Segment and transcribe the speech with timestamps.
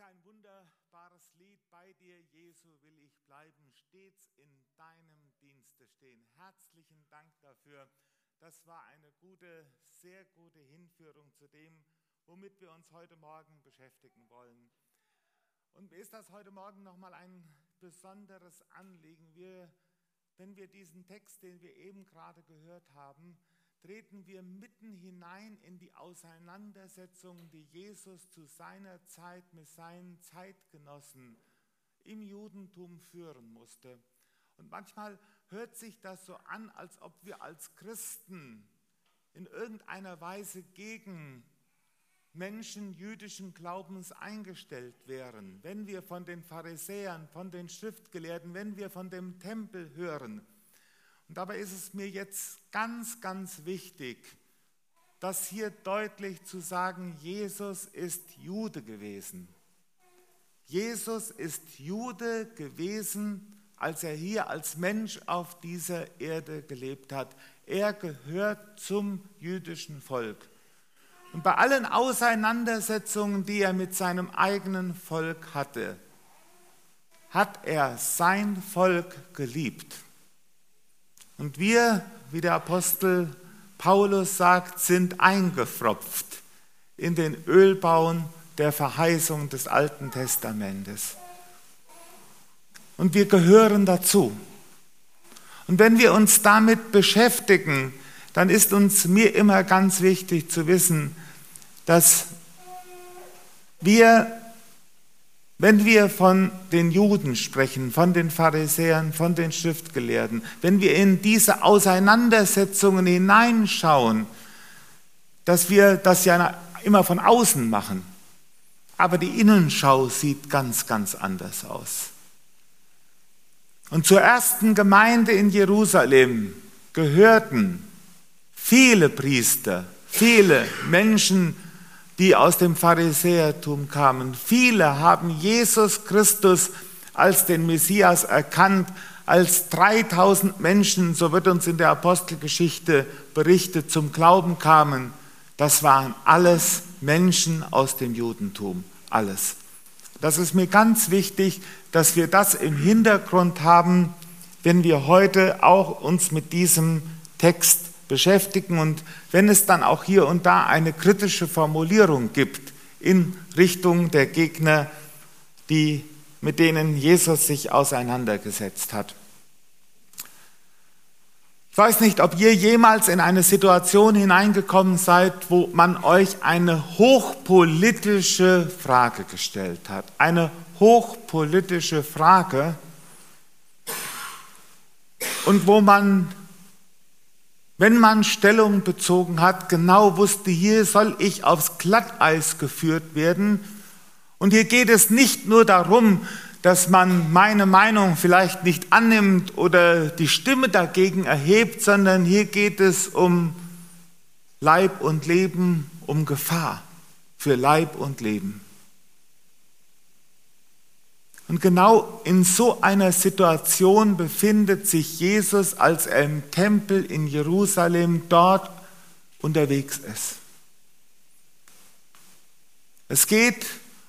[0.00, 1.60] ja ein wunderbares Lied.
[1.68, 6.24] Bei dir, Jesu, will ich bleiben, stets in deinem Dienste stehen.
[6.36, 7.86] Herzlichen Dank dafür.
[8.38, 11.84] Das war eine gute, sehr gute Hinführung zu dem,
[12.24, 14.70] womit wir uns heute Morgen beschäftigen wollen.
[15.74, 17.44] Und mir ist das heute Morgen nochmal ein
[17.78, 19.34] besonderes Anliegen.
[19.34, 19.70] Wir,
[20.38, 23.38] wenn wir diesen Text, den wir eben gerade gehört haben,
[23.80, 31.36] treten wir mitten hinein in die Auseinandersetzung, die Jesus zu seiner Zeit mit seinen Zeitgenossen
[32.04, 33.98] im Judentum führen musste.
[34.56, 38.68] Und manchmal hört sich das so an, als ob wir als Christen
[39.32, 41.44] in irgendeiner Weise gegen
[42.32, 45.62] Menschen jüdischen Glaubens eingestellt wären.
[45.62, 50.46] Wenn wir von den Pharisäern, von den Schriftgelehrten, wenn wir von dem Tempel hören,
[51.30, 54.18] und dabei ist es mir jetzt ganz, ganz wichtig,
[55.20, 59.46] das hier deutlich zu sagen, Jesus ist Jude gewesen.
[60.66, 67.36] Jesus ist Jude gewesen, als er hier als Mensch auf dieser Erde gelebt hat.
[67.64, 70.48] Er gehört zum jüdischen Volk.
[71.32, 75.96] Und bei allen Auseinandersetzungen, die er mit seinem eigenen Volk hatte,
[77.28, 79.94] hat er sein Volk geliebt.
[81.40, 83.34] Und wir, wie der Apostel
[83.78, 86.26] Paulus sagt, sind eingefropft
[86.98, 88.26] in den Ölbauen
[88.58, 91.16] der Verheißung des Alten Testamentes.
[92.98, 94.36] Und wir gehören dazu.
[95.66, 97.94] Und wenn wir uns damit beschäftigen,
[98.34, 101.16] dann ist uns mir immer ganz wichtig zu wissen,
[101.86, 102.26] dass
[103.80, 104.30] wir
[105.60, 111.22] wenn wir von den Juden sprechen, von den Pharisäern, von den Schriftgelehrten, wenn wir in
[111.22, 114.26] diese Auseinandersetzungen hineinschauen,
[115.44, 118.02] dass wir das ja immer von außen machen,
[118.96, 122.10] aber die Innenschau sieht ganz, ganz anders aus.
[123.90, 126.54] Und zur ersten Gemeinde in Jerusalem
[126.92, 127.82] gehörten
[128.54, 131.56] viele Priester, viele Menschen,
[132.20, 134.34] die aus dem Pharisäertum kamen.
[134.34, 136.68] Viele haben Jesus Christus
[137.14, 138.90] als den Messias erkannt,
[139.24, 145.14] als 3000 Menschen, so wird uns in der Apostelgeschichte berichtet, zum Glauben kamen.
[145.56, 149.56] Das waren alles Menschen aus dem Judentum, alles.
[150.20, 154.12] Das ist mir ganz wichtig, dass wir das im Hintergrund haben,
[154.62, 157.00] wenn wir heute auch uns mit diesem
[157.38, 163.34] Text beschäftigen und wenn es dann auch hier und da eine kritische Formulierung gibt in
[163.56, 164.90] Richtung der Gegner,
[165.70, 166.04] die,
[166.42, 169.14] mit denen Jesus sich auseinandergesetzt hat.
[171.70, 176.98] Ich weiß nicht, ob ihr jemals in eine Situation hineingekommen seid, wo man euch eine
[176.98, 180.04] hochpolitische Frage gestellt hat.
[180.18, 180.50] Eine
[180.80, 182.74] hochpolitische Frage
[185.46, 186.28] und wo man
[187.80, 193.64] wenn man Stellung bezogen hat, genau wusste, hier soll ich aufs Glatteis geführt werden.
[194.36, 196.20] Und hier geht es nicht nur darum,
[196.60, 202.80] dass man meine Meinung vielleicht nicht annimmt oder die Stimme dagegen erhebt, sondern hier geht
[202.80, 203.54] es um
[204.60, 206.82] Leib und Leben, um Gefahr
[207.38, 208.60] für Leib und Leben.
[211.50, 218.22] Und genau in so einer Situation befindet sich Jesus, als er im Tempel in Jerusalem
[218.28, 218.70] dort
[219.40, 220.36] unterwegs ist.
[223.08, 223.66] Es geht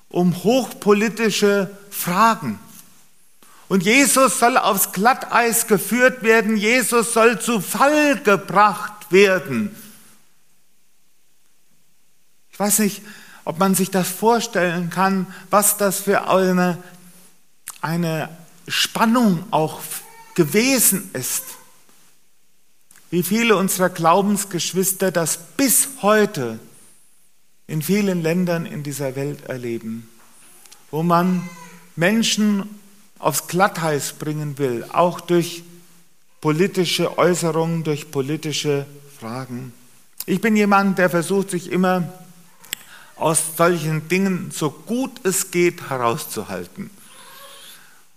[0.08, 2.60] um hochpolitische Fragen.
[3.66, 9.74] Und Jesus soll aufs Glatteis geführt werden, Jesus soll zu Fall gebracht werden.
[12.52, 13.02] Ich weiß nicht,
[13.44, 16.78] ob man sich das vorstellen kann, was das für eine
[17.82, 18.30] eine
[18.66, 19.80] Spannung auch
[20.34, 21.44] gewesen ist.
[23.10, 26.58] Wie viele unserer Glaubensgeschwister das bis heute
[27.66, 30.08] in vielen Ländern in dieser Welt erleben,
[30.90, 31.48] wo man
[31.94, 32.80] Menschen
[33.18, 35.62] aufs Glatteis bringen will, auch durch
[36.40, 38.86] politische Äußerungen, durch politische
[39.18, 39.72] Fragen.
[40.26, 42.12] Ich bin jemand, der versucht, sich immer
[43.16, 46.90] aus solchen Dingen so gut es geht herauszuhalten.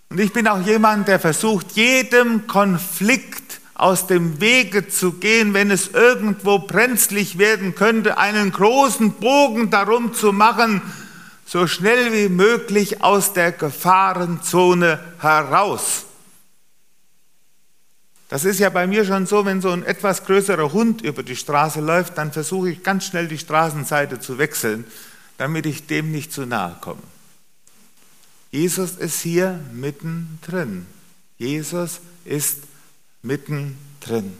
[0.08, 5.70] Und ich bin auch jemand, der versucht, jedem Konflikt aus dem Wege zu gehen, wenn
[5.70, 10.80] es irgendwo brenzlig werden könnte, einen großen Bogen darum zu machen,
[11.44, 16.04] so schnell wie möglich aus der Gefahrenzone heraus.
[18.28, 21.36] Das ist ja bei mir schon so, wenn so ein etwas größerer Hund über die
[21.36, 24.84] Straße läuft, dann versuche ich ganz schnell die Straßenseite zu wechseln,
[25.38, 27.02] damit ich dem nicht zu nahe komme.
[28.56, 30.86] Jesus ist hier mittendrin.
[31.36, 32.60] Jesus ist
[33.20, 34.34] mittendrin.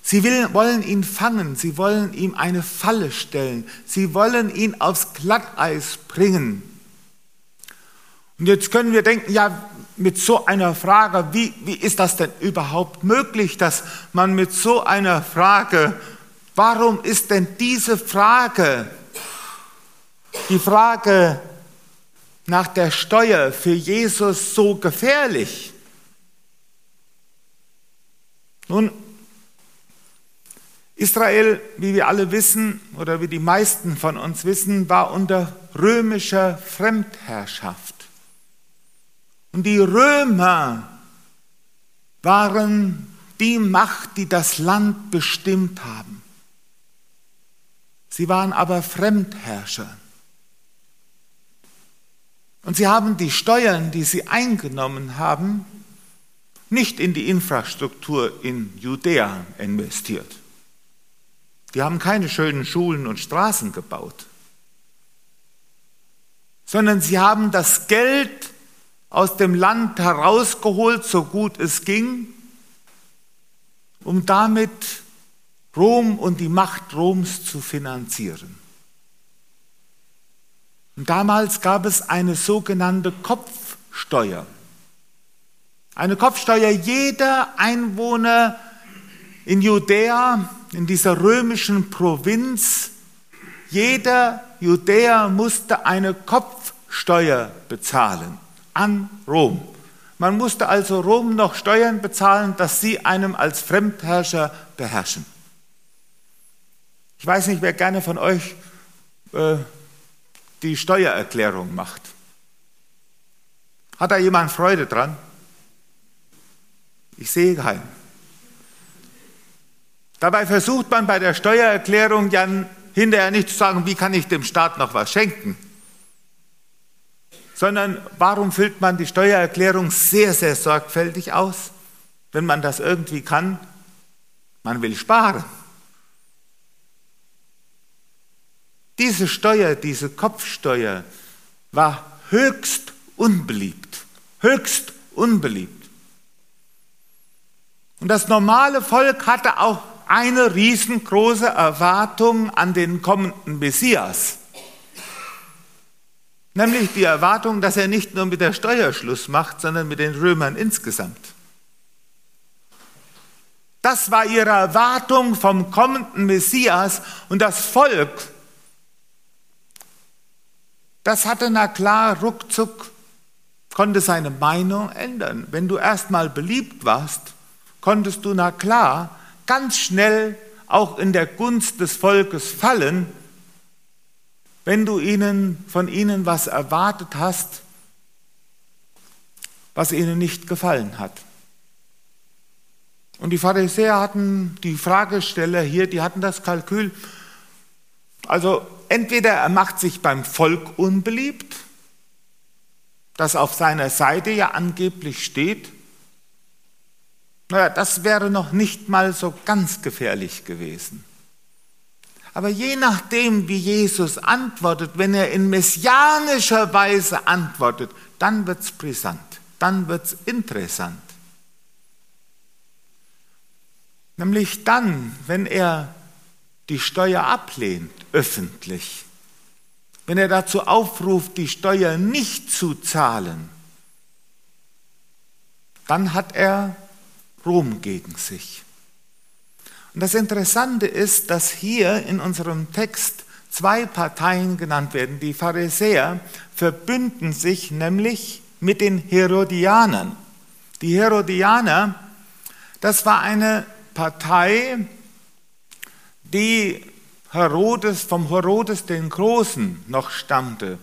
[0.00, 5.12] Sie will, wollen ihn fangen, sie wollen ihm eine Falle stellen, sie wollen ihn aufs
[5.12, 6.62] Glatteis bringen.
[8.38, 12.30] Und jetzt können wir denken, ja, mit so einer Frage, wie, wie ist das denn
[12.38, 13.82] überhaupt möglich, dass
[14.12, 16.00] man mit so einer Frage,
[16.54, 18.88] warum ist denn diese Frage,
[20.48, 21.40] die Frage
[22.46, 25.72] nach der Steuer für Jesus so gefährlich?
[28.68, 28.92] Nun,
[30.96, 36.58] Israel, wie wir alle wissen oder wie die meisten von uns wissen, war unter römischer
[36.58, 37.94] Fremdherrschaft.
[39.52, 40.88] Und die Römer
[42.22, 46.22] waren die Macht, die das Land bestimmt haben.
[48.10, 49.96] Sie waren aber Fremdherrscher.
[52.62, 55.64] Und sie haben die Steuern, die sie eingenommen haben,
[56.68, 60.36] nicht in die Infrastruktur in Judäa investiert.
[61.74, 64.26] Die haben keine schönen Schulen und Straßen gebaut,
[66.64, 68.50] sondern sie haben das Geld
[69.08, 72.28] aus dem Land herausgeholt, so gut es ging,
[74.04, 75.02] um damit
[75.76, 78.59] Rom und die Macht Roms zu finanzieren.
[81.00, 84.44] Und damals gab es eine sogenannte Kopfsteuer.
[85.94, 88.56] Eine Kopfsteuer, jeder Einwohner
[89.46, 92.90] in Judäa, in dieser römischen Provinz,
[93.70, 98.36] jeder Judäer musste eine Kopfsteuer bezahlen
[98.74, 99.62] an Rom.
[100.18, 105.24] Man musste also Rom noch Steuern bezahlen, dass sie einem als Fremdherrscher beherrschen.
[107.18, 108.54] Ich weiß nicht, wer gerne von euch
[109.32, 109.56] äh,
[110.62, 112.02] die Steuererklärung macht.
[113.98, 115.16] Hat da jemand Freude dran?
[117.16, 117.82] Ich sehe keinen.
[120.20, 122.46] Dabei versucht man bei der Steuererklärung ja
[122.94, 125.56] hinterher nicht zu sagen, wie kann ich dem Staat noch was schenken,
[127.54, 131.72] sondern warum füllt man die Steuererklärung sehr, sehr sorgfältig aus,
[132.32, 133.58] wenn man das irgendwie kann?
[134.62, 135.44] Man will sparen.
[139.00, 141.04] Diese Steuer, diese Kopfsteuer
[141.72, 144.04] war höchst unbeliebt,
[144.40, 145.88] höchst unbeliebt.
[148.00, 154.36] Und das normale Volk hatte auch eine riesengroße Erwartung an den kommenden Messias.
[156.52, 160.14] Nämlich die Erwartung, dass er nicht nur mit der Steuer Schluss macht, sondern mit den
[160.14, 161.32] Römern insgesamt.
[163.80, 167.00] Das war ihre Erwartung vom kommenden Messias
[167.30, 168.29] und das Volk,
[171.04, 172.90] das hatte na klar ruckzuck,
[173.72, 175.46] konnte seine Meinung ändern.
[175.50, 177.34] Wenn du erstmal beliebt warst,
[177.80, 180.36] konntest du na klar ganz schnell
[180.66, 183.06] auch in der Gunst des Volkes fallen
[184.64, 187.62] wenn du ihnen, von ihnen was erwartet hast,
[189.74, 191.22] was ihnen nicht gefallen hat.
[193.18, 196.90] Und die Pharisäer hatten, die Fragesteller hier, die hatten das Kalkül,
[198.26, 201.56] also entweder er macht sich beim Volk unbeliebt,
[203.16, 205.72] das auf seiner Seite ja angeblich steht,
[207.50, 211.04] naja, das wäre noch nicht mal so ganz gefährlich gewesen.
[212.32, 218.70] Aber je nachdem, wie Jesus antwortet, wenn er in messianischer Weise antwortet, dann wird es
[218.70, 221.02] brisant, dann wird es interessant.
[224.16, 225.94] Nämlich dann, wenn er
[226.70, 229.04] die Steuer ablehnt, öffentlich,
[230.06, 233.48] wenn er dazu aufruft, die Steuer nicht zu zahlen,
[235.86, 236.76] dann hat er
[237.44, 238.62] Rom gegen sich.
[239.94, 245.18] Und das Interessante ist, dass hier in unserem Text zwei Parteien genannt werden.
[245.18, 246.20] Die Pharisäer
[246.54, 250.16] verbünden sich nämlich mit den Herodianern.
[250.80, 251.96] Die Herodianer,
[252.80, 254.86] das war eine Partei,
[256.32, 256.84] die
[257.30, 260.78] Herodes, vom Herodes den Großen noch stammte,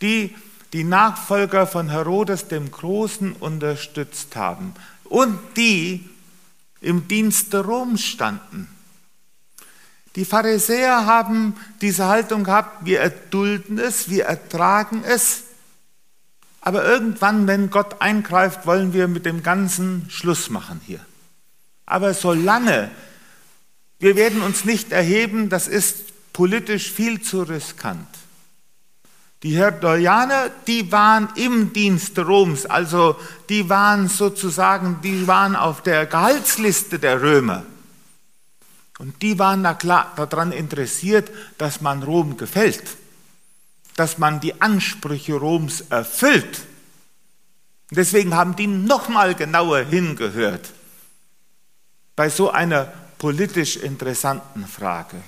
[0.00, 0.34] die
[0.72, 6.08] die Nachfolger von Herodes dem Großen unterstützt haben und die
[6.80, 8.68] im Dienste Roms standen.
[10.16, 15.44] Die Pharisäer haben diese Haltung gehabt, wir erdulden es, wir ertragen es,
[16.60, 21.00] aber irgendwann, wenn Gott eingreift, wollen wir mit dem Ganzen Schluss machen hier.
[21.86, 22.90] Aber solange
[24.02, 28.08] wir werden uns nicht erheben, das ist politisch viel zu riskant.
[29.44, 33.16] Die Herodianer, die waren im Dienst Roms, also
[33.48, 37.62] die waren sozusagen, die waren auf der Gehaltsliste der Römer.
[38.98, 42.82] Und die waren da klar daran interessiert, dass man Rom gefällt,
[43.94, 46.62] dass man die Ansprüche Roms erfüllt.
[47.92, 50.72] Deswegen haben die nochmal genauer hingehört
[52.16, 52.92] bei so einer
[53.22, 55.22] politisch interessanten Frage.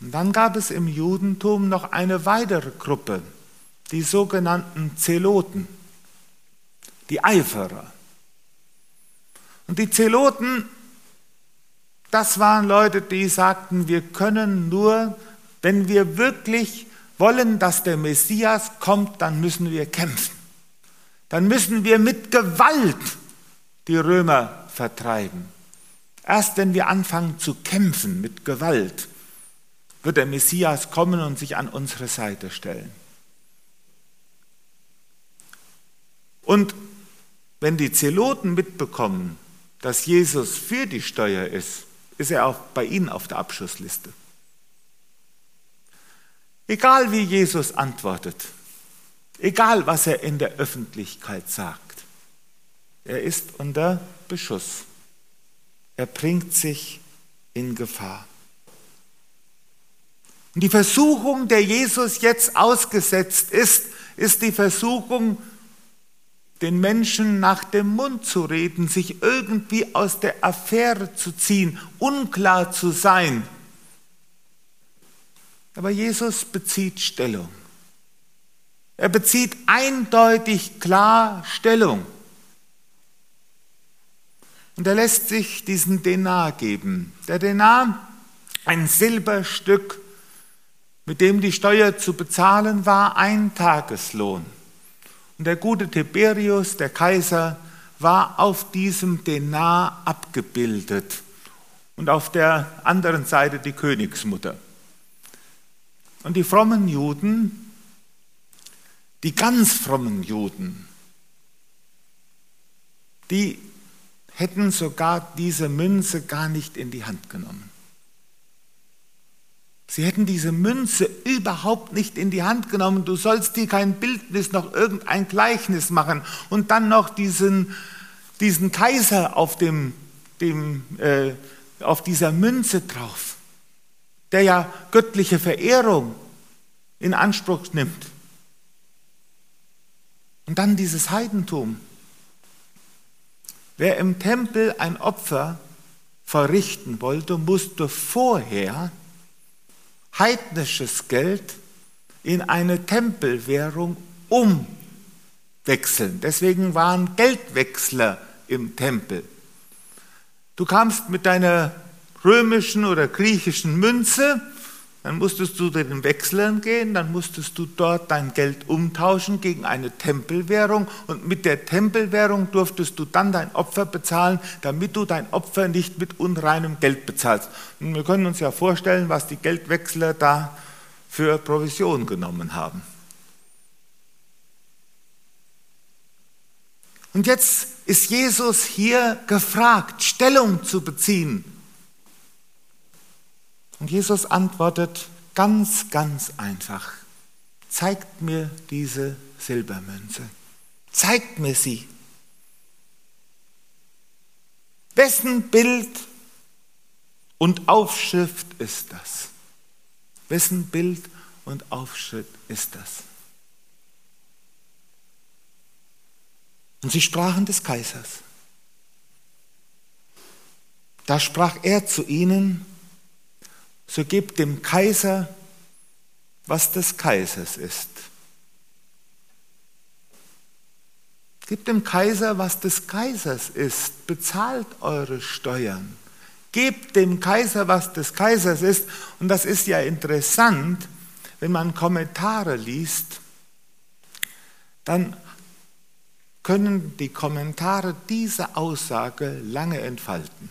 [0.00, 3.22] Und dann gab es im Judentum noch eine weitere Gruppe,
[3.92, 5.68] die sogenannten Zeloten,
[7.08, 7.92] die Eiferer.
[9.68, 10.68] Und die Zeloten,
[12.10, 15.16] das waren Leute, die sagten, wir können nur,
[15.62, 20.34] wenn wir wirklich wollen, dass der Messias kommt, dann müssen wir kämpfen.
[21.28, 22.96] Dann müssen wir mit Gewalt
[23.86, 25.57] die Römer vertreiben.
[26.28, 29.08] Erst wenn wir anfangen zu kämpfen mit Gewalt,
[30.02, 32.92] wird der Messias kommen und sich an unsere Seite stellen.
[36.42, 36.74] Und
[37.60, 39.38] wenn die Zeloten mitbekommen,
[39.80, 41.84] dass Jesus für die Steuer ist,
[42.18, 44.12] ist er auch bei ihnen auf der Abschussliste.
[46.66, 48.48] Egal wie Jesus antwortet,
[49.38, 52.04] egal was er in der Öffentlichkeit sagt,
[53.04, 54.84] er ist unter Beschuss.
[55.98, 57.00] Er bringt sich
[57.54, 58.24] in Gefahr.
[60.54, 63.86] Und die Versuchung, der Jesus jetzt ausgesetzt ist,
[64.16, 65.38] ist die Versuchung,
[66.62, 72.70] den Menschen nach dem Mund zu reden, sich irgendwie aus der Affäre zu ziehen, unklar
[72.70, 73.42] zu sein.
[75.74, 77.48] Aber Jesus bezieht Stellung.
[78.96, 82.06] Er bezieht eindeutig klar Stellung.
[84.78, 87.12] Und er lässt sich diesen Denar geben.
[87.26, 88.08] Der Denar,
[88.64, 89.98] ein Silberstück,
[91.04, 94.46] mit dem die Steuer zu bezahlen war, ein Tageslohn.
[95.36, 97.58] Und der gute Tiberius, der Kaiser,
[97.98, 101.24] war auf diesem Denar abgebildet
[101.96, 104.56] und auf der anderen Seite die Königsmutter.
[106.22, 107.72] Und die frommen Juden,
[109.24, 110.86] die ganz frommen Juden,
[113.32, 113.58] die
[114.38, 117.70] hätten sogar diese Münze gar nicht in die Hand genommen.
[119.90, 123.04] Sie hätten diese Münze überhaupt nicht in die Hand genommen.
[123.04, 127.74] Du sollst dir kein Bildnis noch irgendein Gleichnis machen und dann noch diesen,
[128.38, 129.92] diesen Kaiser auf, dem,
[130.40, 131.32] dem, äh,
[131.80, 133.38] auf dieser Münze drauf,
[134.30, 136.14] der ja göttliche Verehrung
[137.00, 138.06] in Anspruch nimmt.
[140.46, 141.80] Und dann dieses Heidentum.
[143.78, 145.58] Wer im Tempel ein Opfer
[146.24, 148.90] verrichten wollte, musste vorher
[150.18, 151.54] heidnisches Geld
[152.24, 153.96] in eine Tempelwährung
[154.28, 156.20] umwechseln.
[156.20, 158.18] Deswegen waren Geldwechsler
[158.48, 159.22] im Tempel.
[160.56, 161.72] Du kamst mit deiner
[162.24, 164.42] römischen oder griechischen Münze
[165.08, 169.64] dann musstest du zu den Wechslern gehen, dann musstest du dort dein Geld umtauschen gegen
[169.64, 175.26] eine Tempelwährung und mit der Tempelwährung durftest du dann dein Opfer bezahlen, damit du dein
[175.30, 177.48] Opfer nicht mit unreinem Geld bezahlst.
[177.80, 180.54] Und wir können uns ja vorstellen, was die Geldwechsler da
[181.08, 182.82] für Provision genommen haben.
[187.14, 191.57] Und jetzt ist Jesus hier gefragt, Stellung zu beziehen
[193.78, 196.92] und Jesus antwortet ganz, ganz einfach.
[197.68, 200.28] Zeigt mir diese Silbermünze.
[200.90, 201.88] Zeigt mir sie.
[204.94, 205.96] Wessen Bild
[207.38, 209.28] und Aufschrift ist das?
[210.28, 211.08] Wessen Bild
[211.44, 213.04] und Aufschrift ist das?
[216.82, 218.22] Und sie sprachen des Kaisers.
[221.06, 222.66] Da sprach er zu ihnen,
[223.88, 225.28] so gebt dem Kaiser,
[226.46, 227.88] was des Kaisers ist.
[231.46, 234.06] Gebt dem Kaiser, was des Kaisers ist.
[234.06, 235.96] Bezahlt eure Steuern.
[236.52, 238.86] Gebt dem Kaiser, was des Kaisers ist.
[239.18, 240.86] Und das ist ja interessant,
[241.40, 243.20] wenn man Kommentare liest,
[244.84, 245.16] dann
[246.42, 250.50] können die Kommentare diese Aussage lange entfalten.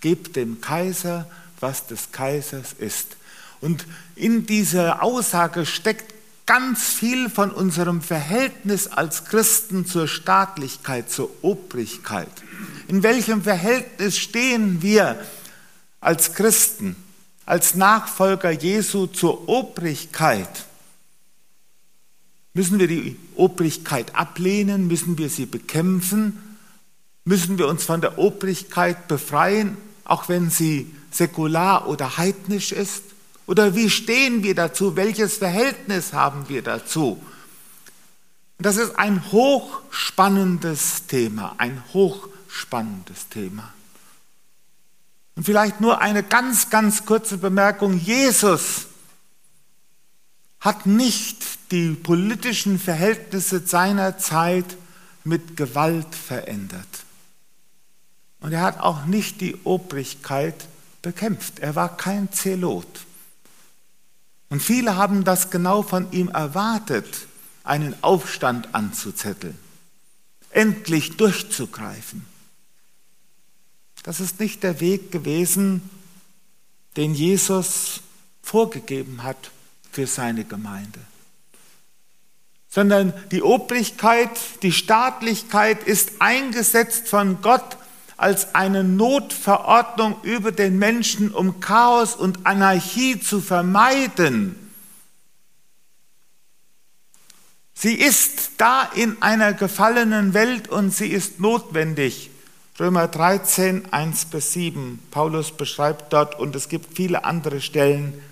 [0.00, 1.28] Gebt dem Kaiser,
[1.60, 3.16] was des Kaisers ist.
[3.60, 3.86] Und
[4.16, 6.14] in dieser Aussage steckt
[6.46, 12.32] ganz viel von unserem Verhältnis als Christen zur Staatlichkeit, zur Obrigkeit.
[12.88, 15.24] In welchem Verhältnis stehen wir
[16.00, 16.96] als Christen,
[17.46, 20.66] als Nachfolger Jesu zur Obrigkeit?
[22.52, 24.88] Müssen wir die Obrigkeit ablehnen?
[24.88, 26.56] Müssen wir sie bekämpfen?
[27.24, 33.02] Müssen wir uns von der Obrigkeit befreien, auch wenn sie säkular oder heidnisch ist?
[33.46, 34.96] Oder wie stehen wir dazu?
[34.96, 37.20] Welches Verhältnis haben wir dazu?
[38.58, 43.72] Das ist ein hochspannendes Thema, ein hochspannendes Thema.
[45.34, 47.98] Und vielleicht nur eine ganz, ganz kurze Bemerkung.
[47.98, 48.86] Jesus
[50.60, 54.76] hat nicht die politischen Verhältnisse seiner Zeit
[55.24, 56.86] mit Gewalt verändert.
[58.40, 60.54] Und er hat auch nicht die Obrigkeit
[61.02, 61.58] bekämpft.
[61.58, 63.06] Er war kein Zelot.
[64.48, 67.26] Und viele haben das genau von ihm erwartet,
[67.62, 69.56] einen Aufstand anzuzetteln,
[70.50, 72.26] endlich durchzugreifen.
[74.02, 75.88] Das ist nicht der Weg gewesen,
[76.96, 78.00] den Jesus
[78.42, 79.50] vorgegeben hat
[79.92, 81.00] für seine Gemeinde
[82.70, 84.30] sondern die Obrigkeit,
[84.62, 87.76] die Staatlichkeit ist eingesetzt von Gott
[88.20, 94.56] als eine Notverordnung über den Menschen, um Chaos und Anarchie zu vermeiden.
[97.72, 102.30] Sie ist da in einer gefallenen Welt und sie ist notwendig.
[102.78, 105.02] Römer 13, 1 bis 7.
[105.10, 108.22] Paulus beschreibt dort und es gibt viele andere Stellen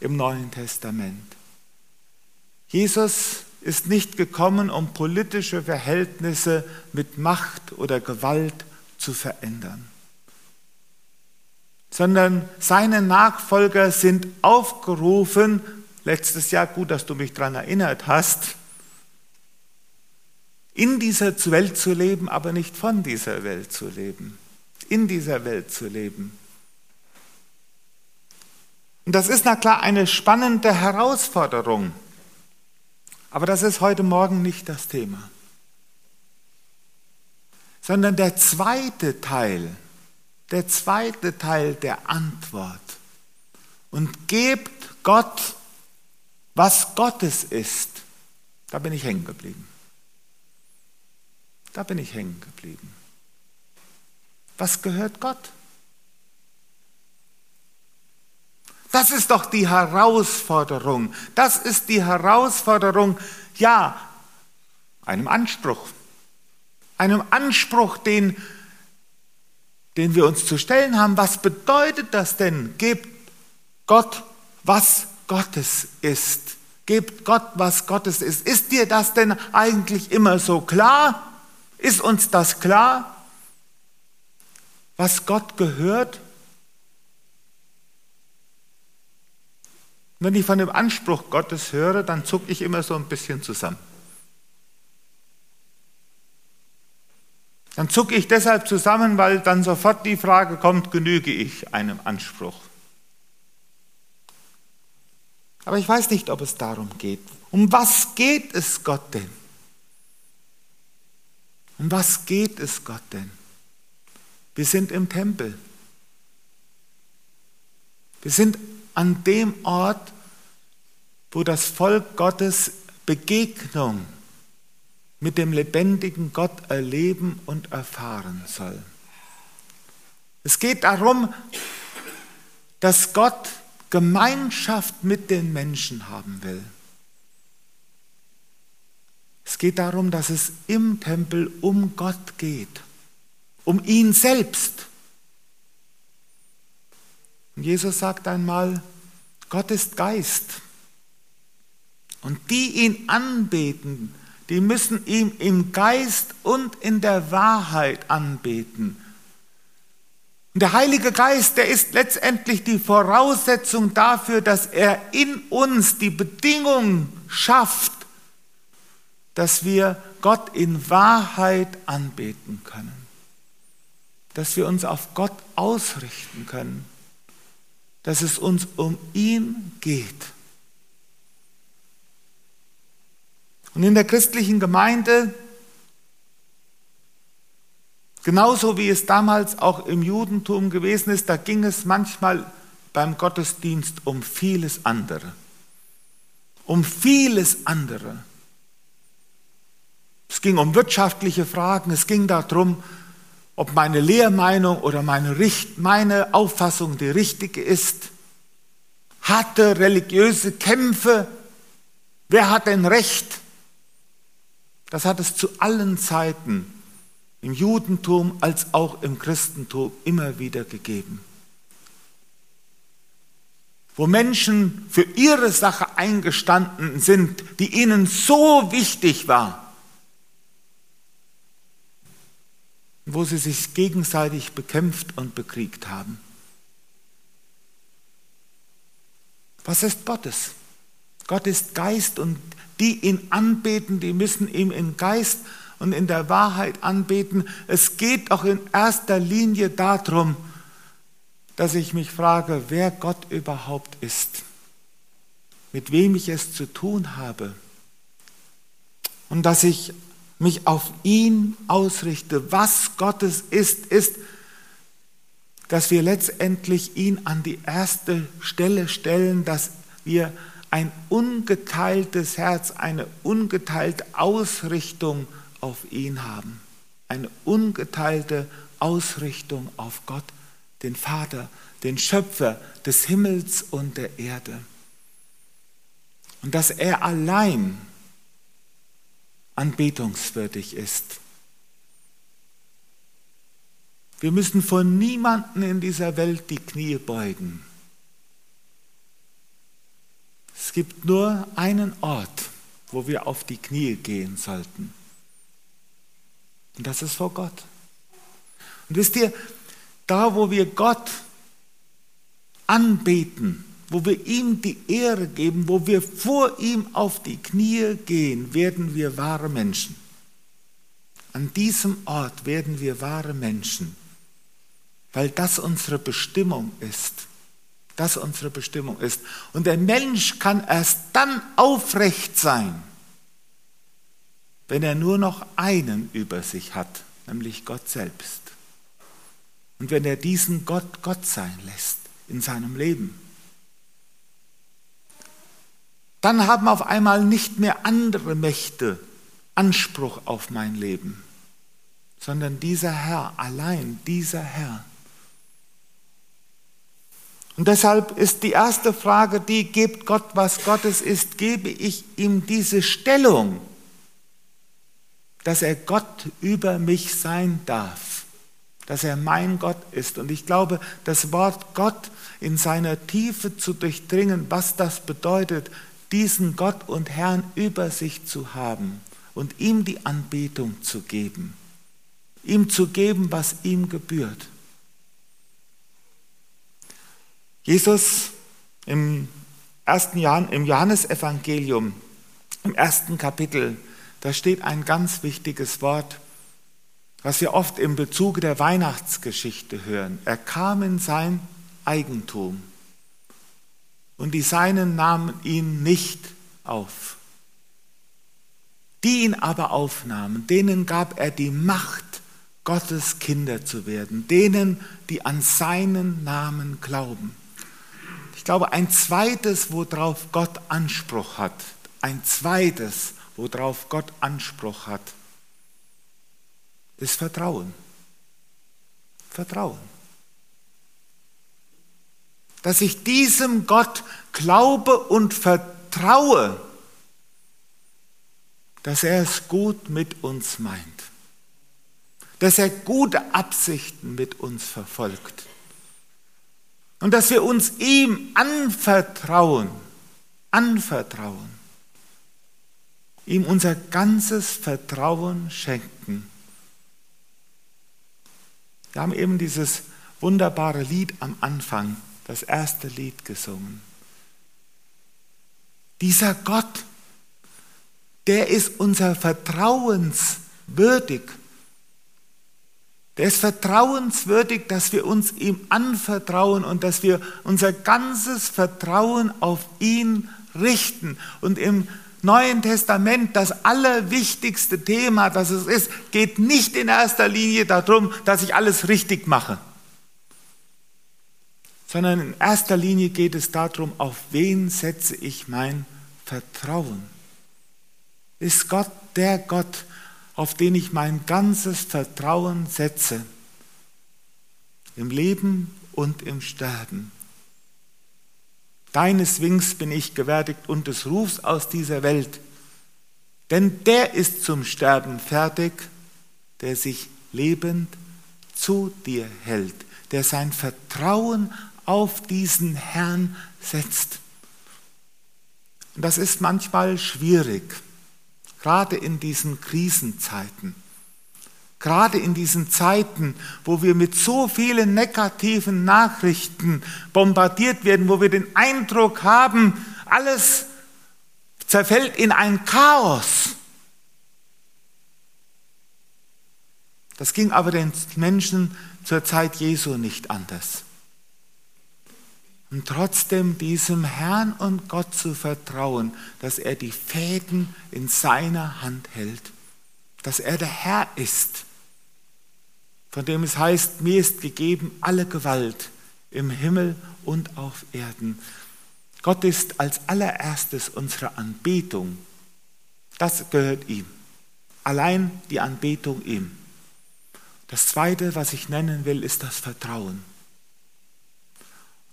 [0.00, 1.36] im Neuen Testament.
[2.66, 8.64] Jesus ist nicht gekommen, um politische Verhältnisse mit Macht oder Gewalt
[8.98, 9.88] zu verändern,
[11.90, 15.60] sondern seine Nachfolger sind aufgerufen,
[16.04, 18.56] letztes Jahr, gut, dass du mich daran erinnert hast,
[20.74, 24.38] in dieser Welt zu leben, aber nicht von dieser Welt zu leben,
[24.88, 26.36] in dieser Welt zu leben.
[29.06, 31.92] Und das ist na klar eine spannende Herausforderung.
[33.30, 35.30] Aber das ist heute Morgen nicht das Thema.
[37.86, 39.76] Sondern der zweite Teil,
[40.50, 42.80] der zweite Teil der Antwort.
[43.90, 45.54] Und gebt Gott,
[46.56, 48.02] was Gottes ist.
[48.70, 49.68] Da bin ich hängen geblieben.
[51.72, 52.92] Da bin ich hängen geblieben.
[54.58, 55.50] Was gehört Gott?
[58.90, 61.14] Das ist doch die Herausforderung.
[61.36, 63.16] Das ist die Herausforderung,
[63.56, 64.00] ja,
[65.04, 65.86] einem Anspruch.
[66.98, 68.36] Einem Anspruch, den,
[69.96, 71.16] den wir uns zu stellen haben.
[71.16, 72.74] Was bedeutet das denn?
[72.78, 73.08] Gebt
[73.86, 74.22] Gott,
[74.62, 76.56] was Gottes ist.
[76.86, 78.46] Gebt Gott, was Gottes ist.
[78.46, 81.32] Ist dir das denn eigentlich immer so klar?
[81.78, 83.16] Ist uns das klar?
[84.96, 86.20] Was Gott gehört?
[90.18, 93.76] Wenn ich von dem Anspruch Gottes höre, dann zucke ich immer so ein bisschen zusammen.
[97.76, 102.58] Dann zucke ich deshalb zusammen, weil dann sofort die Frage kommt, genüge ich einem Anspruch?
[105.66, 107.20] Aber ich weiß nicht, ob es darum geht.
[107.50, 109.28] Um was geht es Gott denn?
[111.76, 113.30] Um was geht es Gott denn?
[114.54, 115.58] Wir sind im Tempel.
[118.22, 118.58] Wir sind
[118.94, 120.14] an dem Ort,
[121.30, 122.72] wo das Volk Gottes
[123.04, 124.06] Begegnung
[125.20, 128.82] mit dem lebendigen Gott erleben und erfahren soll.
[130.44, 131.32] Es geht darum,
[132.80, 133.48] dass Gott
[133.90, 136.62] Gemeinschaft mit den Menschen haben will.
[139.44, 142.82] Es geht darum, dass es im Tempel um Gott geht,
[143.64, 144.86] um ihn selbst.
[147.54, 148.82] Und Jesus sagt einmal,
[149.48, 150.60] Gott ist Geist.
[152.22, 154.12] Und die ihn anbeten,
[154.48, 158.96] die müssen ihm im Geist und in der Wahrheit anbeten.
[160.54, 166.10] Und der Heilige Geist, der ist letztendlich die Voraussetzung dafür, dass er in uns die
[166.10, 167.92] Bedingung schafft,
[169.34, 173.06] dass wir Gott in Wahrheit anbeten können.
[174.34, 176.84] Dass wir uns auf Gott ausrichten können
[178.06, 180.26] dass es uns um ihn geht.
[183.76, 185.34] Und in der christlichen Gemeinde,
[188.24, 192.50] genauso wie es damals auch im Judentum gewesen ist, da ging es manchmal
[192.94, 195.30] beim Gottesdienst um vieles andere.
[196.64, 198.24] Um vieles andere.
[200.30, 202.82] Es ging um wirtschaftliche Fragen, es ging darum,
[203.56, 208.08] ob meine Lehrmeinung oder meine, Richt, meine Auffassung die richtige ist.
[209.20, 211.28] harte religiöse Kämpfe.
[212.30, 213.42] Wer hat denn Recht?
[214.90, 216.72] Das hat es zu allen Zeiten
[217.40, 221.20] im Judentum als auch im Christentum immer wieder gegeben.
[223.94, 229.74] Wo Menschen für ihre Sache eingestanden sind, die ihnen so wichtig war,
[233.06, 236.20] wo sie sich gegenseitig bekämpft und bekriegt haben.
[239.64, 240.50] Was ist Gottes?
[241.26, 242.38] Gott ist Geist und
[242.80, 245.40] die ihn anbeten, die müssen ihm in Geist
[245.78, 247.48] und in der Wahrheit anbeten.
[247.66, 250.36] Es geht auch in erster Linie darum,
[251.56, 254.42] dass ich mich frage, wer Gott überhaupt ist,
[255.72, 257.54] mit wem ich es zu tun habe
[259.28, 259.92] und dass ich
[260.38, 262.52] mich auf ihn ausrichte.
[262.52, 264.16] Was Gottes ist, ist,
[265.68, 269.70] dass wir letztendlich ihn an die erste Stelle stellen, dass
[270.04, 270.32] wir
[270.70, 275.26] ein ungeteiltes Herz, eine ungeteilte Ausrichtung
[275.60, 276.60] auf ihn haben.
[277.08, 278.48] Eine ungeteilte
[278.78, 280.24] Ausrichtung auf Gott,
[280.82, 281.48] den Vater,
[281.82, 284.58] den Schöpfer des Himmels und der Erde.
[286.42, 287.78] Und dass er allein
[289.54, 291.20] anbetungswürdig ist.
[294.20, 297.62] Wir müssen von niemanden in dieser Welt die Knie beugen.
[300.58, 302.50] Es gibt nur einen Ort,
[302.90, 304.92] wo wir auf die Knie gehen sollten.
[306.76, 307.64] Und das ist vor Gott.
[308.88, 309.32] Und wisst ihr,
[310.06, 311.10] da wo wir Gott
[312.66, 318.52] anbeten, wo wir ihm die Ehre geben, wo wir vor ihm auf die Knie gehen,
[318.54, 319.94] werden wir wahre Menschen.
[321.32, 323.94] An diesem Ort werden wir wahre Menschen,
[325.12, 327.26] weil das unsere Bestimmung ist.
[327.96, 329.20] Das unsere Bestimmung ist.
[329.52, 332.82] Und der Mensch kann erst dann aufrecht sein,
[334.68, 338.42] wenn er nur noch einen über sich hat, nämlich Gott selbst.
[339.78, 343.18] Und wenn er diesen Gott Gott sein lässt in seinem Leben
[346.26, 348.98] dann haben auf einmal nicht mehr andere Mächte
[349.54, 351.22] Anspruch auf mein Leben,
[352.18, 354.84] sondern dieser Herr, allein dieser Herr.
[357.56, 362.44] Und deshalb ist die erste Frage die, gebt Gott, was Gottes ist, gebe ich ihm
[362.46, 363.60] diese Stellung,
[365.42, 368.24] dass er Gott über mich sein darf,
[368.86, 370.18] dass er mein Gott ist.
[370.18, 375.70] Und ich glaube, das Wort Gott in seiner Tiefe zu durchdringen, was das bedeutet,
[376.12, 379.00] diesen Gott und Herrn über sich zu haben
[379.34, 381.54] und ihm die Anbetung zu geben,
[382.44, 384.48] ihm zu geben, was ihm gebührt.
[387.66, 388.30] Jesus
[388.86, 389.26] im
[389.84, 391.94] ersten Jahr, im Johannesevangelium,
[392.62, 393.76] im ersten Kapitel,
[394.20, 396.20] da steht ein ganz wichtiges Wort,
[397.22, 400.20] was wir oft im Bezug der Weihnachtsgeschichte hören.
[400.24, 401.40] Er kam in sein
[401.84, 402.62] Eigentum
[404.16, 406.20] und die Seinen nahmen ihn nicht
[406.62, 407.16] auf.
[409.02, 412.04] Die ihn aber aufnahmen, denen gab er die Macht,
[412.62, 417.34] Gottes Kinder zu werden, denen, die an seinen Namen glauben.
[418.36, 421.54] Ich glaube, ein zweites, worauf Gott Anspruch hat,
[422.02, 425.00] ein zweites, worauf Gott Anspruch hat,
[426.98, 427.72] ist Vertrauen.
[429.30, 429.78] Vertrauen.
[432.62, 436.60] Dass ich diesem Gott glaube und vertraue,
[438.82, 441.04] dass er es gut mit uns meint,
[442.38, 445.46] dass er gute Absichten mit uns verfolgt
[447.00, 449.68] und dass wir uns ihm anvertrauen,
[450.50, 451.50] anvertrauen,
[453.26, 456.30] ihm unser ganzes Vertrauen schenken.
[458.92, 459.82] Wir haben eben dieses
[460.20, 463.80] wunderbare Lied am Anfang das erste Lied gesungen.
[466.00, 466.84] Dieser Gott,
[468.26, 471.22] der ist unser vertrauenswürdig.
[473.16, 479.60] Der ist vertrauenswürdig, dass wir uns ihm anvertrauen und dass wir unser ganzes Vertrauen auf
[479.78, 481.16] ihn richten.
[481.40, 481.88] Und im
[482.22, 488.42] Neuen Testament das allerwichtigste Thema, das es ist, geht nicht in erster Linie darum, dass
[488.42, 489.58] ich alles richtig mache
[491.96, 495.86] sondern in erster Linie geht es darum, auf wen setze ich mein
[496.26, 497.02] Vertrauen.
[498.38, 499.85] Ist Gott der Gott,
[500.36, 503.24] auf den ich mein ganzes Vertrauen setze,
[504.94, 507.10] im Leben und im Sterben?
[508.96, 512.40] deines Wings bin ich gewärtigt und des Rufs aus dieser Welt.
[513.50, 515.74] Denn der ist zum Sterben fertig,
[516.62, 517.88] der sich lebend
[518.54, 519.74] zu dir hält,
[520.12, 521.52] der sein Vertrauen
[521.84, 524.18] auf diesen Herrn setzt.
[525.94, 527.74] Und das ist manchmal schwierig,
[528.66, 530.74] gerade in diesen Krisenzeiten.
[531.78, 538.28] Gerade in diesen Zeiten, wo wir mit so vielen negativen Nachrichten bombardiert werden, wo wir
[538.28, 540.66] den Eindruck haben, alles
[541.64, 543.54] zerfällt in ein Chaos.
[547.18, 550.82] Das ging aber den Menschen zur Zeit Jesu nicht anders.
[552.76, 559.08] Und trotzdem diesem Herrn und Gott zu vertrauen, dass er die Fäden in seiner Hand
[559.14, 559.40] hält,
[560.22, 561.64] dass er der Herr ist,
[563.10, 565.88] von dem es heißt, mir ist gegeben alle Gewalt
[566.30, 568.38] im Himmel und auf Erden.
[569.22, 572.18] Gott ist als allererstes unsere Anbetung.
[573.16, 574.04] Das gehört ihm.
[574.84, 576.50] Allein die Anbetung ihm.
[577.68, 580.35] Das Zweite, was ich nennen will, ist das Vertrauen.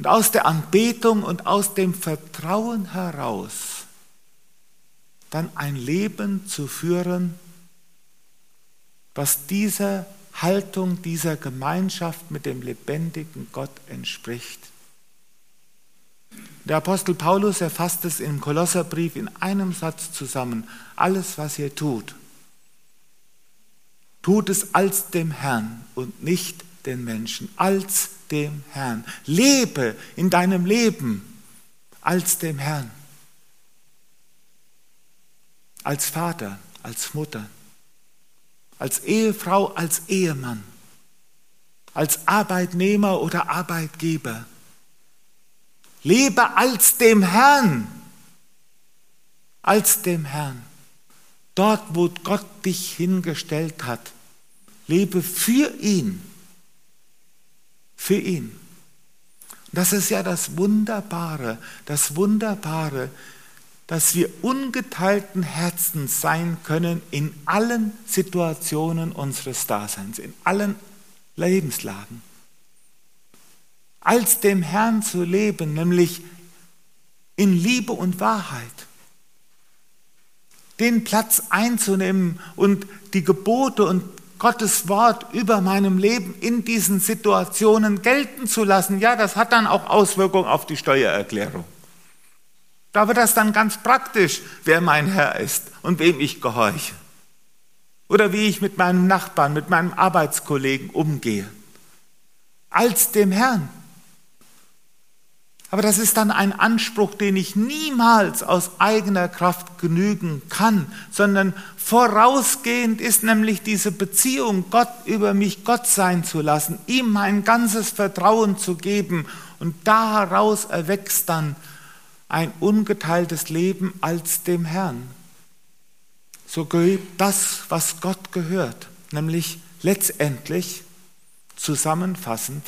[0.04, 3.86] Und aus der Anbetung und aus dem Vertrauen heraus
[5.30, 7.36] dann ein Leben zu führen,
[9.16, 14.60] was dieser Haltung, dieser Gemeinschaft mit dem lebendigen Gott entspricht.
[16.66, 20.68] Der Apostel Paulus erfasst es im Kolosserbrief in einem Satz zusammen.
[20.98, 22.14] Alles, was ihr tut,
[24.22, 29.06] tut es als dem Herrn und nicht den Menschen, als dem Herrn.
[29.26, 31.22] Lebe in deinem Leben
[32.02, 32.92] als dem Herrn.
[35.84, 37.50] Als Vater, als Mutter,
[38.80, 40.64] als Ehefrau, als Ehemann,
[41.94, 44.46] als Arbeitnehmer oder Arbeitgeber.
[46.04, 47.88] Lebe als dem Herrn,
[49.62, 50.62] als dem Herrn.
[51.56, 54.12] Dort, wo Gott dich hingestellt hat,
[54.88, 56.22] lebe für ihn
[58.04, 58.52] für ihn.
[59.72, 63.10] Das ist ja das Wunderbare, das Wunderbare,
[63.88, 70.76] dass wir ungeteilten Herzens sein können in allen Situationen unseres Daseins, in allen
[71.38, 72.22] Lebenslagen.
[74.02, 76.22] Als dem Herrn zu leben, nämlich
[77.38, 78.88] in Liebe und Wahrheit.
[80.82, 84.04] Den Platz einzunehmen und die Gebote und
[84.44, 89.66] Gottes Wort über meinem Leben in diesen Situationen gelten zu lassen, ja, das hat dann
[89.66, 91.64] auch Auswirkungen auf die Steuererklärung.
[92.92, 96.94] Da wird das dann ganz praktisch, wer mein Herr ist und wem ich gehorche.
[98.10, 101.50] Oder wie ich mit meinem Nachbarn, mit meinem Arbeitskollegen umgehe.
[102.70, 103.70] Als dem Herrn.
[105.74, 111.56] Aber das ist dann ein Anspruch, den ich niemals aus eigener Kraft genügen kann, sondern
[111.78, 117.90] vorausgehend ist nämlich diese Beziehung, Gott über mich Gott sein zu lassen, ihm mein ganzes
[117.90, 119.26] Vertrauen zu geben
[119.58, 121.56] und daraus erwächst dann
[122.30, 125.02] ein ungeteiltes Leben als dem Herrn.
[126.46, 130.84] So gehört das, was Gott gehört, nämlich letztendlich
[131.56, 132.64] zusammenfassend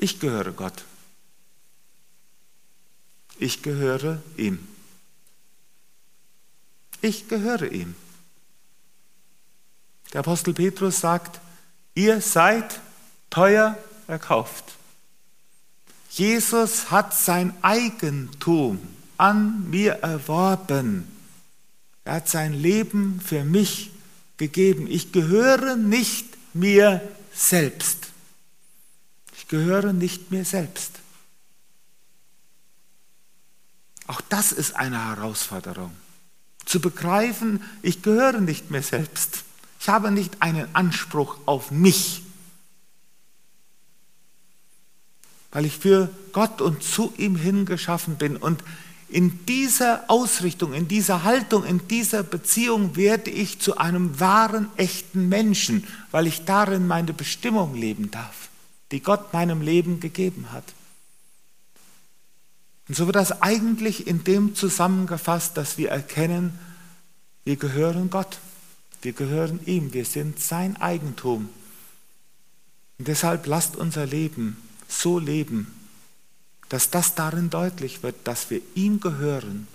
[0.00, 0.84] ich gehöre Gott.
[3.38, 4.66] Ich gehöre ihm.
[7.02, 7.94] Ich gehöre ihm.
[10.12, 11.40] Der Apostel Petrus sagt,
[11.94, 12.80] ihr seid
[13.28, 14.64] teuer erkauft.
[16.10, 18.80] Jesus hat sein Eigentum
[19.18, 21.06] an mir erworben.
[22.04, 23.90] Er hat sein Leben für mich
[24.38, 24.86] gegeben.
[24.86, 27.99] Ich gehöre nicht mir selbst
[29.50, 31.00] gehöre nicht mir selbst.
[34.06, 35.90] Auch das ist eine Herausforderung.
[36.64, 39.42] Zu begreifen, ich gehöre nicht mir selbst.
[39.80, 42.22] Ich habe nicht einen Anspruch auf mich,
[45.50, 48.36] weil ich für Gott und zu ihm hingeschaffen bin.
[48.36, 48.62] Und
[49.08, 55.28] in dieser Ausrichtung, in dieser Haltung, in dieser Beziehung werde ich zu einem wahren, echten
[55.28, 58.49] Menschen, weil ich darin meine Bestimmung leben darf
[58.90, 60.64] die Gott meinem Leben gegeben hat.
[62.88, 66.58] Und so wird das eigentlich in dem zusammengefasst, dass wir erkennen,
[67.44, 68.38] wir gehören Gott,
[69.02, 71.48] wir gehören ihm, wir sind sein Eigentum.
[72.98, 74.56] Und deshalb lasst unser Leben
[74.88, 75.72] so leben,
[76.68, 79.68] dass das darin deutlich wird, dass wir ihm gehören,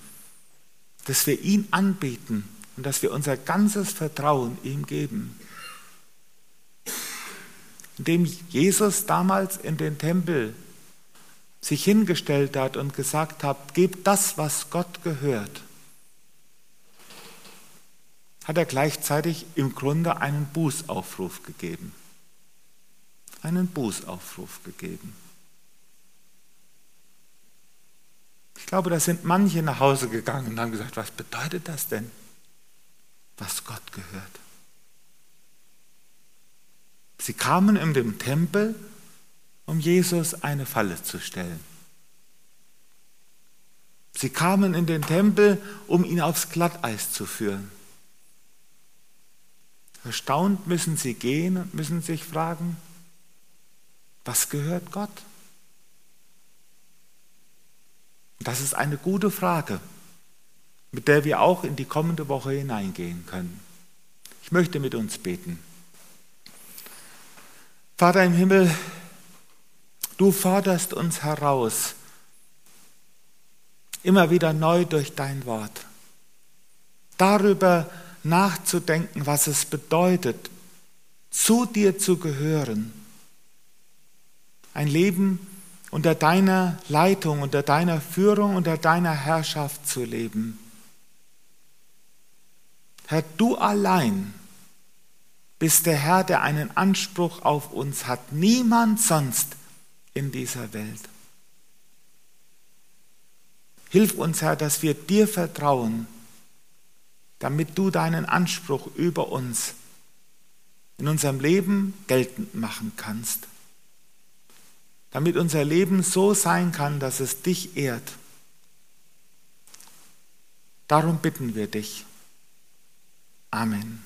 [1.06, 2.44] dass wir ihn anbeten
[2.76, 5.40] und dass wir unser ganzes Vertrauen ihm geben
[7.98, 10.56] indem Jesus damals in den Tempel
[11.62, 15.62] sich hingestellt hat und gesagt hat, gebt das, was Gott gehört,
[18.44, 21.92] hat er gleichzeitig im Grunde einen Bußaufruf gegeben.
[23.42, 25.16] Einen Bußaufruf gegeben.
[28.58, 32.12] Ich glaube, da sind manche nach Hause gegangen und haben gesagt, was bedeutet das denn,
[33.38, 34.40] was Gott gehört?
[37.26, 38.76] Sie kamen in den Tempel,
[39.66, 41.60] um Jesus eine Falle zu stellen.
[44.14, 47.72] Sie kamen in den Tempel, um ihn aufs Glatteis zu führen.
[50.04, 52.78] Erstaunt müssen sie gehen und müssen sich fragen,
[54.24, 55.24] was gehört Gott?
[58.38, 59.80] Das ist eine gute Frage,
[60.92, 63.60] mit der wir auch in die kommende Woche hineingehen können.
[64.44, 65.58] Ich möchte mit uns beten.
[67.98, 68.70] Vater im Himmel,
[70.18, 71.96] du forderst uns heraus,
[74.04, 75.86] immer wieder neu durch dein Wort,
[77.18, 77.90] darüber
[78.24, 80.50] nachzudenken, was es bedeutet,
[81.32, 82.92] zu dir zu gehören,
[84.74, 85.40] ein Leben
[85.90, 90.60] unter deiner Leitung, unter deiner Führung, unter deiner Herrschaft zu leben.
[93.08, 94.34] Herr, du allein
[95.60, 98.32] bist der Herr, der einen Anspruch auf uns hat.
[98.32, 99.56] Niemand sonst
[100.14, 101.02] in dieser Welt.
[103.90, 106.08] Hilf uns, Herr, dass wir dir vertrauen,
[107.40, 109.76] damit du deinen Anspruch über uns
[110.98, 113.48] in unserem Leben geltend machen kannst.
[115.12, 118.14] Damit unser Leben so sein kann, dass es dich ehrt.
[120.88, 122.06] Darum bitten wir dich.
[123.52, 124.05] Amen.